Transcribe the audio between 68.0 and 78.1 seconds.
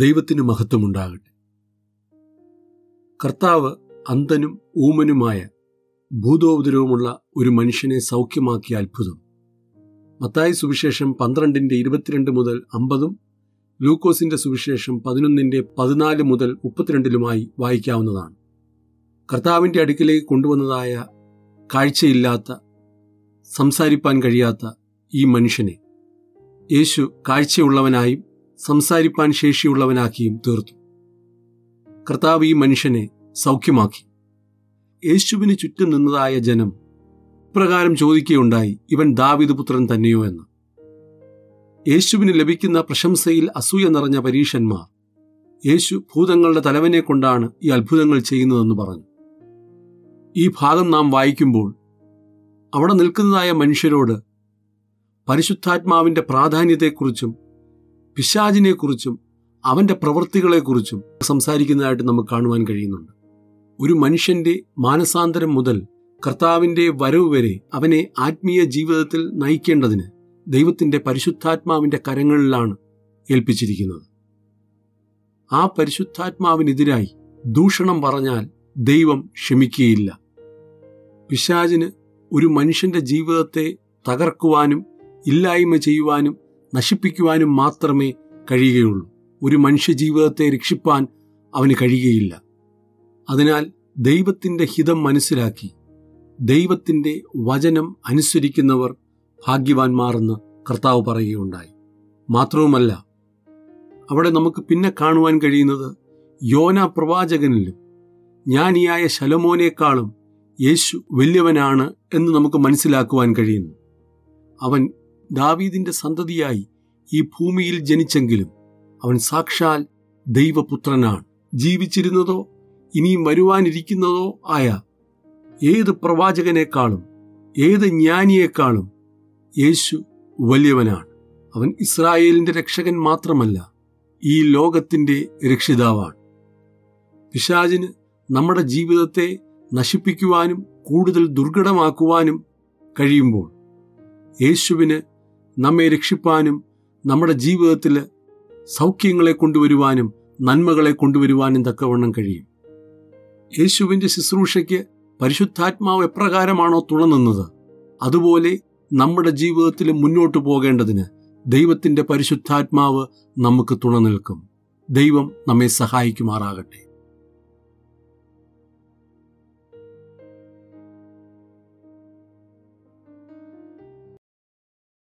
ആത്മീയ ജീവിതത്തിൽ നയിക്കേണ്ടതിന് ദൈവത്തിന്റെ പരിശുദ്ധാത്മാവിന്റെ കരങ്ങളിലാണ് ഏൽപ്പിച്ചിരിക്കുന്നത്. ആ പരിശുദ്ധാത്മാവിനെതിരായി ദൂഷണം